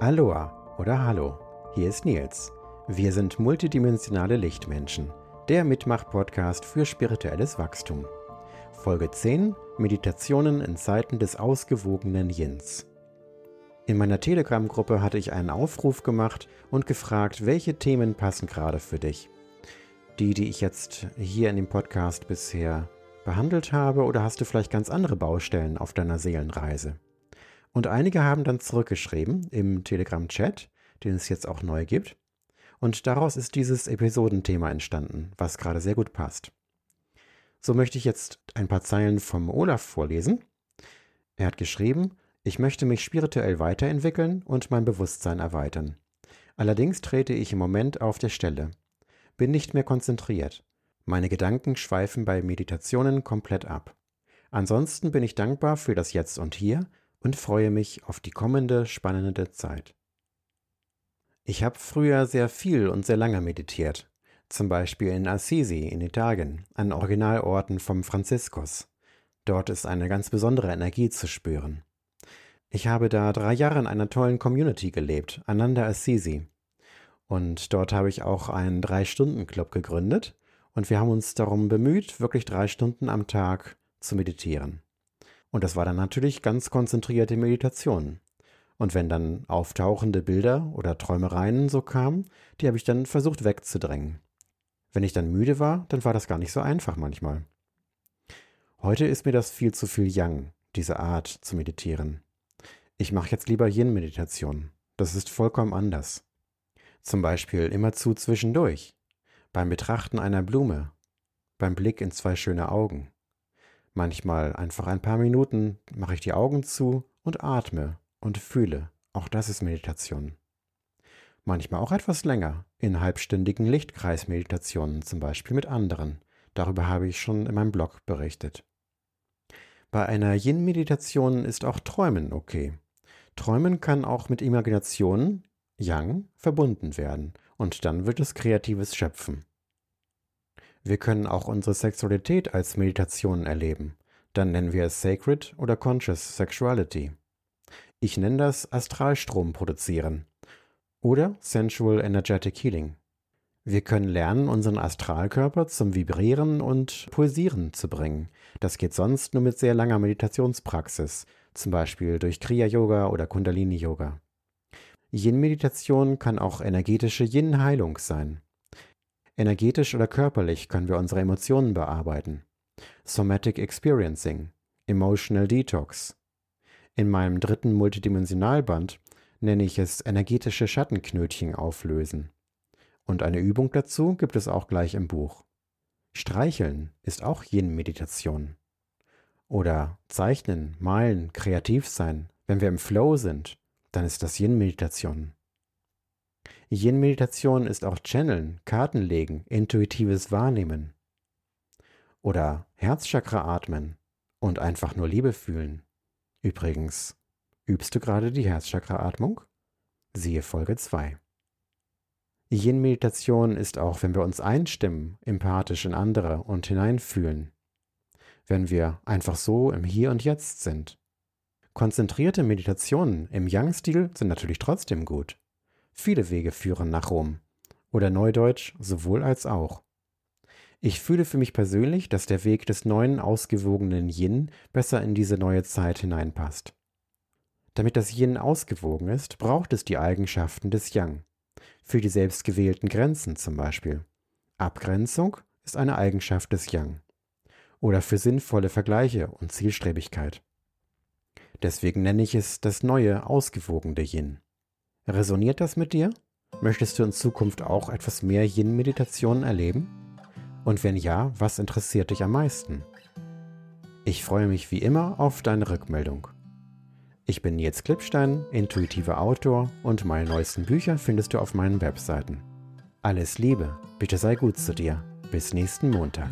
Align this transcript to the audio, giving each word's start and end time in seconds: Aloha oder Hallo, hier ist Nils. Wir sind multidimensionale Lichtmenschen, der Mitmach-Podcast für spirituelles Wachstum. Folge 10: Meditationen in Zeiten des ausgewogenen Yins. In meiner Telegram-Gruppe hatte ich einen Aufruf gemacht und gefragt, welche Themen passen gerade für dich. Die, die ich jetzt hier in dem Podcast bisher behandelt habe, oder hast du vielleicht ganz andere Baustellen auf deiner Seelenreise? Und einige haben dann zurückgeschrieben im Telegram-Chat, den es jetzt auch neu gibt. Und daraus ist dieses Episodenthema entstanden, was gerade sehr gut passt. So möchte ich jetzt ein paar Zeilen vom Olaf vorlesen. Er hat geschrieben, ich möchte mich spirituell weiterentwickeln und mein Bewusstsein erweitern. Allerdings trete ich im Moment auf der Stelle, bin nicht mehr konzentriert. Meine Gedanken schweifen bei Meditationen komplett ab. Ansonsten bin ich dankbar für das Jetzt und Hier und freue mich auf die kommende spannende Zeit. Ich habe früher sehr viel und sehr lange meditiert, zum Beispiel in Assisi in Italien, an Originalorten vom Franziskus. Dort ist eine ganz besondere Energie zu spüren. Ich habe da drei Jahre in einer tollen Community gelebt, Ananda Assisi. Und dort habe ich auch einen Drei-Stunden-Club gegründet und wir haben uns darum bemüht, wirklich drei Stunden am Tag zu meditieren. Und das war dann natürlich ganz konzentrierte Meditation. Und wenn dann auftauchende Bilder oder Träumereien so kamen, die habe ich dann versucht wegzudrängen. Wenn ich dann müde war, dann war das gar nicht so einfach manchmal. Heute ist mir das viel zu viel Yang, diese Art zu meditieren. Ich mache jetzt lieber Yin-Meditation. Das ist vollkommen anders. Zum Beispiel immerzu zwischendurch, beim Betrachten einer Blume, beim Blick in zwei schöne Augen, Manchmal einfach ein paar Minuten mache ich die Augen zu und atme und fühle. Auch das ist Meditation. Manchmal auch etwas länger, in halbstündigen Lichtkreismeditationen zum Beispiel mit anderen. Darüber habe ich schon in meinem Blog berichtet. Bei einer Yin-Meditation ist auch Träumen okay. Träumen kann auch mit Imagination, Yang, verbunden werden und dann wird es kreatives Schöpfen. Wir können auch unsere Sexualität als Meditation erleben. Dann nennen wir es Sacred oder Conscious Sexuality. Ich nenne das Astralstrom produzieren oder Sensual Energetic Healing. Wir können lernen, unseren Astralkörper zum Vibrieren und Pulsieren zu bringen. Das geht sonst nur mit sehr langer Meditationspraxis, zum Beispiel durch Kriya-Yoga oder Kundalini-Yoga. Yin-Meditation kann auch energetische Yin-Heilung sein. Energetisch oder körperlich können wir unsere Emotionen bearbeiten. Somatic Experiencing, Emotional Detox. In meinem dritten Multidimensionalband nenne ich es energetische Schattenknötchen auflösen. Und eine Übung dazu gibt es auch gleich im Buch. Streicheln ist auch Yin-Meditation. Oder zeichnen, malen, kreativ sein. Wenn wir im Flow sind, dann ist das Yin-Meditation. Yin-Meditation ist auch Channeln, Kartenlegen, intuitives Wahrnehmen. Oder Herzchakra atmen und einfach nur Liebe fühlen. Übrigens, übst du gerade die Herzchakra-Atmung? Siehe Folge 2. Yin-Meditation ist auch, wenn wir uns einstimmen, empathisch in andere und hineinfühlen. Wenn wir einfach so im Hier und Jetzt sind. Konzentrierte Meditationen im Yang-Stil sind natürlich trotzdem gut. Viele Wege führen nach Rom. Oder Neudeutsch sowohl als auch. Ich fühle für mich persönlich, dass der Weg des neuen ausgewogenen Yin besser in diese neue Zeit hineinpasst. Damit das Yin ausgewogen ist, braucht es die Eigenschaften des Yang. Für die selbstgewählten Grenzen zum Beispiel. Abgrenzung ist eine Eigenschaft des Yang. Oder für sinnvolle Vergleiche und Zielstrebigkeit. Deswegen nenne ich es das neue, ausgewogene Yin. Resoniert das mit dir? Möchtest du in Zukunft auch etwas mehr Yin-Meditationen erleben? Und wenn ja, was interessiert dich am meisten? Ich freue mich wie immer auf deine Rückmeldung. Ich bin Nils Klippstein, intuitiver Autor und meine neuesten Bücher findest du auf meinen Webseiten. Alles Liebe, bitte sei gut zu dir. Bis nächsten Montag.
Aloha 0.00 0.74
oder 0.78 1.04
Hallo, 1.04 1.38
hier 1.74 1.90
ist 1.90 2.06
Nils. 2.06 2.52
Wir 2.88 3.12
sind 3.12 3.38
multidimensionale 3.38 4.38
Lichtmenschen, 4.38 5.12
der 5.50 5.62
Mitmach-Podcast 5.62 6.64
für 6.64 6.86
spirituelles 6.86 7.58
Wachstum. 7.58 8.06
Folge 8.72 9.10
10: 9.10 9.54
Meditationen 9.76 10.62
in 10.62 10.78
Zeiten 10.78 11.18
des 11.18 11.36
ausgewogenen 11.36 12.30
Yins. 12.30 12.86
In 13.84 13.98
meiner 13.98 14.20
Telegram-Gruppe 14.20 15.02
hatte 15.02 15.18
ich 15.18 15.34
einen 15.34 15.50
Aufruf 15.50 16.02
gemacht 16.02 16.48
und 16.70 16.86
gefragt, 16.86 17.44
welche 17.44 17.74
Themen 17.74 18.14
passen 18.14 18.46
gerade 18.46 18.78
für 18.78 18.98
dich. 18.98 19.28
Die, 20.18 20.32
die 20.32 20.48
ich 20.48 20.62
jetzt 20.62 21.08
hier 21.18 21.50
in 21.50 21.56
dem 21.56 21.66
Podcast 21.66 22.26
bisher 22.26 22.88
behandelt 23.26 23.74
habe, 23.74 24.04
oder 24.04 24.22
hast 24.22 24.40
du 24.40 24.46
vielleicht 24.46 24.72
ganz 24.72 24.88
andere 24.88 25.16
Baustellen 25.16 25.76
auf 25.76 25.92
deiner 25.92 26.18
Seelenreise? 26.18 26.96
Und 27.72 27.86
einige 27.86 28.22
haben 28.22 28.44
dann 28.44 28.60
zurückgeschrieben 28.60 29.48
im 29.50 29.84
Telegram-Chat, 29.84 30.70
den 31.04 31.14
es 31.14 31.28
jetzt 31.28 31.46
auch 31.46 31.62
neu 31.62 31.86
gibt. 31.86 32.16
Und 32.80 33.06
daraus 33.06 33.36
ist 33.36 33.54
dieses 33.54 33.86
Episodenthema 33.86 34.70
entstanden, 34.70 35.32
was 35.36 35.58
gerade 35.58 35.80
sehr 35.80 35.94
gut 35.94 36.12
passt. 36.12 36.52
So 37.60 37.74
möchte 37.74 37.98
ich 37.98 38.04
jetzt 38.04 38.40
ein 38.54 38.68
paar 38.68 38.80
Zeilen 38.80 39.20
vom 39.20 39.50
Olaf 39.50 39.82
vorlesen. 39.82 40.44
Er 41.36 41.46
hat 41.46 41.58
geschrieben, 41.58 42.16
ich 42.42 42.58
möchte 42.58 42.86
mich 42.86 43.04
spirituell 43.04 43.58
weiterentwickeln 43.58 44.42
und 44.44 44.70
mein 44.70 44.86
Bewusstsein 44.86 45.40
erweitern. 45.40 45.96
Allerdings 46.56 47.02
trete 47.02 47.34
ich 47.34 47.52
im 47.52 47.58
Moment 47.58 48.00
auf 48.00 48.18
der 48.18 48.30
Stelle, 48.30 48.70
bin 49.36 49.50
nicht 49.50 49.74
mehr 49.74 49.84
konzentriert. 49.84 50.64
Meine 51.04 51.28
Gedanken 51.28 51.76
schweifen 51.76 52.24
bei 52.24 52.42
Meditationen 52.42 53.24
komplett 53.24 53.66
ab. 53.66 53.94
Ansonsten 54.50 55.12
bin 55.12 55.22
ich 55.22 55.34
dankbar 55.34 55.76
für 55.76 55.94
das 55.94 56.12
Jetzt 56.12 56.38
und 56.38 56.54
Hier 56.54 56.86
und 57.20 57.36
freue 57.36 57.70
mich 57.70 58.04
auf 58.04 58.20
die 58.20 58.30
kommende 58.30 58.86
spannende 58.86 59.50
Zeit. 59.52 59.94
Ich 61.44 61.62
habe 61.64 61.78
früher 61.78 62.26
sehr 62.26 62.48
viel 62.48 62.88
und 62.88 63.04
sehr 63.04 63.16
lange 63.16 63.40
meditiert, 63.40 64.10
zum 64.48 64.68
Beispiel 64.68 65.08
in 65.08 65.26
Assisi 65.26 65.88
in 65.88 66.00
Italien, 66.00 66.64
an 66.74 66.92
Originalorten 66.92 67.78
vom 67.78 68.04
Franziskus. 68.04 68.88
Dort 69.44 69.70
ist 69.70 69.86
eine 69.86 70.08
ganz 70.08 70.30
besondere 70.30 70.72
Energie 70.72 71.08
zu 71.08 71.26
spüren. 71.26 71.82
Ich 72.68 72.86
habe 72.86 73.08
da 73.08 73.32
drei 73.32 73.52
Jahre 73.52 73.80
in 73.80 73.86
einer 73.86 74.08
tollen 74.08 74.38
Community 74.38 74.90
gelebt, 74.90 75.40
Ananda 75.46 75.86
Assisi. 75.86 76.46
Und 77.26 77.72
dort 77.72 77.92
habe 77.92 78.08
ich 78.08 78.22
auch 78.22 78.48
einen 78.48 78.80
Drei-Stunden-Club 78.80 79.72
gegründet 79.72 80.36
und 80.74 80.88
wir 80.88 81.00
haben 81.00 81.10
uns 81.10 81.34
darum 81.34 81.68
bemüht, 81.68 82.20
wirklich 82.20 82.44
drei 82.44 82.68
Stunden 82.68 83.08
am 83.08 83.26
Tag 83.26 83.76
zu 84.00 84.14
meditieren. 84.14 84.82
Und 85.50 85.64
das 85.64 85.76
war 85.76 85.84
dann 85.84 85.96
natürlich 85.96 86.42
ganz 86.42 86.70
konzentrierte 86.70 87.36
Meditation. 87.36 88.20
Und 88.78 88.94
wenn 88.94 89.08
dann 89.08 89.44
auftauchende 89.48 90.22
Bilder 90.22 90.70
oder 90.74 90.96
Träumereien 90.96 91.68
so 91.68 91.82
kamen, 91.82 92.30
die 92.60 92.66
habe 92.66 92.76
ich 92.76 92.84
dann 92.84 93.04
versucht 93.04 93.44
wegzudrängen. 93.44 94.20
Wenn 94.92 95.02
ich 95.02 95.12
dann 95.12 95.30
müde 95.30 95.58
war, 95.58 95.86
dann 95.88 96.04
war 96.04 96.12
das 96.12 96.26
gar 96.26 96.38
nicht 96.38 96.52
so 96.52 96.60
einfach 96.60 96.96
manchmal. 96.96 97.44
Heute 98.82 99.06
ist 99.06 99.26
mir 99.26 99.32
das 99.32 99.50
viel 99.50 99.74
zu 99.74 99.86
viel 99.86 100.06
Yang, 100.06 100.52
diese 100.76 100.98
Art 100.98 101.26
zu 101.28 101.56
meditieren. 101.56 102.22
Ich 102.96 103.12
mache 103.12 103.30
jetzt 103.30 103.48
lieber 103.48 103.68
Yin-Meditation. 103.68 104.70
Das 104.96 105.14
ist 105.14 105.28
vollkommen 105.28 105.74
anders. 105.74 106.24
Zum 107.02 107.22
Beispiel 107.22 107.66
immerzu 107.66 108.14
zwischendurch, 108.14 108.94
beim 109.52 109.68
Betrachten 109.68 110.18
einer 110.18 110.42
Blume, 110.42 110.92
beim 111.58 111.74
Blick 111.74 112.00
in 112.00 112.10
zwei 112.10 112.36
schöne 112.36 112.70
Augen, 112.70 113.10
Manchmal 114.00 114.56
einfach 114.56 114.86
ein 114.86 115.02
paar 115.02 115.18
Minuten 115.18 115.78
mache 115.94 116.14
ich 116.14 116.20
die 116.20 116.32
Augen 116.32 116.62
zu 116.62 117.04
und 117.22 117.44
atme 117.44 117.98
und 118.18 118.38
fühle. 118.38 118.88
Auch 119.12 119.28
das 119.28 119.50
ist 119.50 119.60
Meditation. 119.60 120.38
Manchmal 121.44 121.82
auch 121.82 121.92
etwas 121.92 122.24
länger, 122.24 122.64
in 122.78 123.00
halbstündigen 123.00 123.66
Lichtkreismeditationen 123.66 125.02
zum 125.02 125.20
Beispiel 125.20 125.54
mit 125.54 125.66
anderen. 125.66 126.22
Darüber 126.54 126.88
habe 126.88 127.08
ich 127.08 127.20
schon 127.20 127.44
in 127.44 127.54
meinem 127.54 127.72
Blog 127.72 127.98
berichtet. 128.06 128.64
Bei 129.90 130.06
einer 130.06 130.32
Yin-Meditation 130.32 131.44
ist 131.44 131.66
auch 131.66 131.78
Träumen 131.78 132.32
okay. 132.32 132.72
Träumen 133.36 133.82
kann 133.82 134.06
auch 134.06 134.30
mit 134.30 134.40
Imagination, 134.40 135.46
Yang, 135.76 136.24
verbunden 136.36 136.96
werden 136.96 137.34
und 137.58 137.84
dann 137.84 138.06
wird 138.06 138.18
es 138.18 138.32
kreatives 138.32 138.96
Schöpfen. 138.96 139.44
Wir 140.82 140.96
können 140.96 141.26
auch 141.26 141.46
unsere 141.46 141.74
Sexualität 141.74 142.54
als 142.54 142.76
Meditation 142.76 143.44
erleben. 143.44 143.96
Dann 144.32 144.52
nennen 144.52 144.72
wir 144.72 144.84
es 144.84 145.02
Sacred 145.02 145.54
oder 145.58 145.76
Conscious 145.76 146.36
Sexuality. 146.36 147.12
Ich 148.00 148.16
nenne 148.16 148.38
das 148.38 148.72
Astralstrom 148.72 149.52
produzieren 149.52 150.24
oder 151.02 151.36
Sensual 151.40 152.00
Energetic 152.00 152.56
Healing. 152.62 152.96
Wir 153.64 153.82
können 153.82 154.08
lernen, 154.08 154.48
unseren 154.48 154.78
Astralkörper 154.78 155.66
zum 155.66 155.94
Vibrieren 155.94 156.62
und 156.62 157.08
Pulsieren 157.10 157.74
zu 157.74 157.88
bringen. 157.88 158.28
Das 158.58 158.78
geht 158.78 158.94
sonst 158.94 159.34
nur 159.34 159.42
mit 159.42 159.58
sehr 159.58 159.74
langer 159.74 159.98
Meditationspraxis, 159.98 161.26
zum 161.52 161.72
Beispiel 161.72 162.18
durch 162.18 162.40
Kriya-Yoga 162.40 163.08
oder 163.08 163.26
Kundalini-Yoga. 163.26 164.18
Yin-Meditation 165.12 166.18
kann 166.18 166.38
auch 166.38 166.62
energetische 166.62 167.24
Yin-Heilung 167.24 167.98
sein. 167.98 168.40
Energetisch 169.36 169.94
oder 169.94 170.06
körperlich 170.06 170.68
können 170.68 170.88
wir 170.88 170.98
unsere 170.98 171.20
Emotionen 171.20 171.74
bearbeiten. 171.74 172.44
Somatic 173.04 173.58
Experiencing, 173.58 174.50
Emotional 174.86 175.48
Detox. 175.48 176.16
In 176.96 177.08
meinem 177.08 177.40
dritten 177.40 177.72
Multidimensionalband 177.72 179.00
nenne 179.40 179.64
ich 179.64 179.78
es 179.78 180.04
energetische 180.04 180.68
Schattenknötchen 180.68 181.54
auflösen. 181.54 182.30
Und 183.06 183.22
eine 183.22 183.38
Übung 183.38 183.70
dazu 183.70 184.14
gibt 184.14 184.36
es 184.36 184.48
auch 184.48 184.68
gleich 184.68 184.94
im 184.94 185.08
Buch. 185.08 185.44
Streicheln 186.12 186.90
ist 187.02 187.22
auch 187.22 187.44
Yin-Meditation. 187.44 188.56
Oder 189.48 189.98
zeichnen, 190.08 190.76
malen, 190.78 191.32
kreativ 191.32 191.88
sein. 191.88 192.28
Wenn 192.46 192.60
wir 192.60 192.68
im 192.68 192.78
Flow 192.78 193.16
sind, 193.16 193.58
dann 193.92 194.04
ist 194.04 194.22
das 194.22 194.38
Yin-Meditation. 194.38 195.32
Yin-Meditation 196.72 197.66
ist 197.66 197.84
auch 197.84 197.98
Channeln, 197.98 198.60
Kartenlegen, 198.64 199.44
intuitives 199.48 200.30
Wahrnehmen. 200.30 200.94
Oder 202.22 202.68
Herzchakra 202.76 203.44
atmen 203.44 203.96
und 204.38 204.60
einfach 204.60 204.94
nur 204.94 205.08
Liebe 205.08 205.32
fühlen. 205.32 205.82
Übrigens, 206.42 207.16
übst 207.66 207.92
du 207.96 207.98
gerade 207.98 208.30
die 208.30 208.48
Herzchakra-Atmung? 208.48 209.40
Siehe 210.16 210.42
Folge 210.42 210.76
2. 210.76 211.18
Yin-Meditation 212.52 213.56
ist 213.56 213.76
auch, 213.76 214.04
wenn 214.04 214.14
wir 214.14 214.22
uns 214.22 214.40
einstimmen, 214.40 215.18
empathisch 215.24 215.86
in 215.86 215.94
andere 215.94 216.44
und 216.44 216.68
hineinfühlen. 216.68 217.50
Wenn 218.46 218.70
wir 218.70 219.00
einfach 219.04 219.34
so 219.34 219.72
im 219.72 219.82
Hier 219.82 220.12
und 220.12 220.22
Jetzt 220.22 220.60
sind. 220.60 221.00
Konzentrierte 221.72 222.44
Meditationen 222.44 223.26
im 223.32 223.48
Yang-Stil 223.48 224.10
sind 224.14 224.28
natürlich 224.28 224.60
trotzdem 224.60 225.04
gut. 225.04 225.39
Viele 226.00 226.30
Wege 226.30 226.50
führen 226.50 226.88
nach 226.88 227.10
Rom. 227.10 227.40
Oder 227.92 228.08
Neudeutsch 228.08 228.74
sowohl 228.78 229.22
als 229.22 229.44
auch. 229.44 229.82
Ich 230.80 230.98
fühle 230.98 231.26
für 231.26 231.36
mich 231.36 231.52
persönlich, 231.52 232.08
dass 232.08 232.24
der 232.24 232.42
Weg 232.44 232.64
des 232.64 232.86
neuen 232.86 233.20
ausgewogenen 233.20 234.08
Yin 234.08 234.50
besser 234.72 235.02
in 235.02 235.14
diese 235.14 235.36
neue 235.36 235.62
Zeit 235.62 235.98
hineinpasst. 235.98 236.72
Damit 237.74 237.98
das 237.98 238.16
Yin 238.16 238.38
ausgewogen 238.38 239.08
ist, 239.08 239.36
braucht 239.36 239.74
es 239.74 239.84
die 239.84 239.98
Eigenschaften 239.98 240.70
des 240.70 240.94
Yang. 240.94 241.22
Für 241.84 242.00
die 242.00 242.08
selbstgewählten 242.08 242.88
Grenzen 242.88 243.36
zum 243.36 243.58
Beispiel. 243.58 244.02
Abgrenzung 244.56 245.36
ist 245.66 245.76
eine 245.76 245.98
Eigenschaft 245.98 246.50
des 246.54 246.72
Yang. 246.72 247.02
Oder 247.80 248.00
für 248.00 248.16
sinnvolle 248.16 248.70
Vergleiche 248.70 249.26
und 249.26 249.52
Zielstrebigkeit. 249.52 250.42
Deswegen 251.62 252.00
nenne 252.00 252.22
ich 252.22 252.34
es 252.34 252.62
das 252.62 252.82
neue, 252.82 253.26
ausgewogene 253.26 254.00
Yin. 254.00 254.40
Resoniert 255.08 255.60
das 255.60 255.76
mit 255.76 255.92
dir? 255.92 256.10
Möchtest 256.60 256.98
du 256.98 257.02
in 257.02 257.12
Zukunft 257.12 257.62
auch 257.62 257.88
etwas 257.88 258.22
mehr 258.22 258.44
Yin-Meditationen 258.44 259.44
erleben? 259.44 259.88
Und 260.64 260.84
wenn 260.84 260.96
ja, 260.96 261.32
was 261.38 261.58
interessiert 261.58 262.10
dich 262.10 262.22
am 262.22 262.32
meisten? 262.32 262.82
Ich 264.04 264.24
freue 264.24 264.46
mich 264.46 264.70
wie 264.70 264.78
immer 264.78 265.18
auf 265.18 265.42
deine 265.42 265.68
Rückmeldung. 265.68 266.28
Ich 267.26 267.42
bin 267.42 267.56
Nils 267.56 267.84
Klippstein, 267.84 268.44
intuitiver 268.50 269.20
Autor 269.20 269.70
und 269.82 270.04
meine 270.04 270.28
neuesten 270.28 270.64
Bücher 270.64 270.98
findest 270.98 271.32
du 271.32 271.38
auf 271.38 271.54
meinen 271.54 271.80
Webseiten. 271.80 272.42
Alles 273.02 273.38
Liebe, 273.38 273.78
bitte 273.98 274.18
sei 274.18 274.34
gut 274.34 274.58
zu 274.58 274.74
dir. 274.74 275.02
Bis 275.30 275.54
nächsten 275.54 275.90
Montag. 275.90 276.30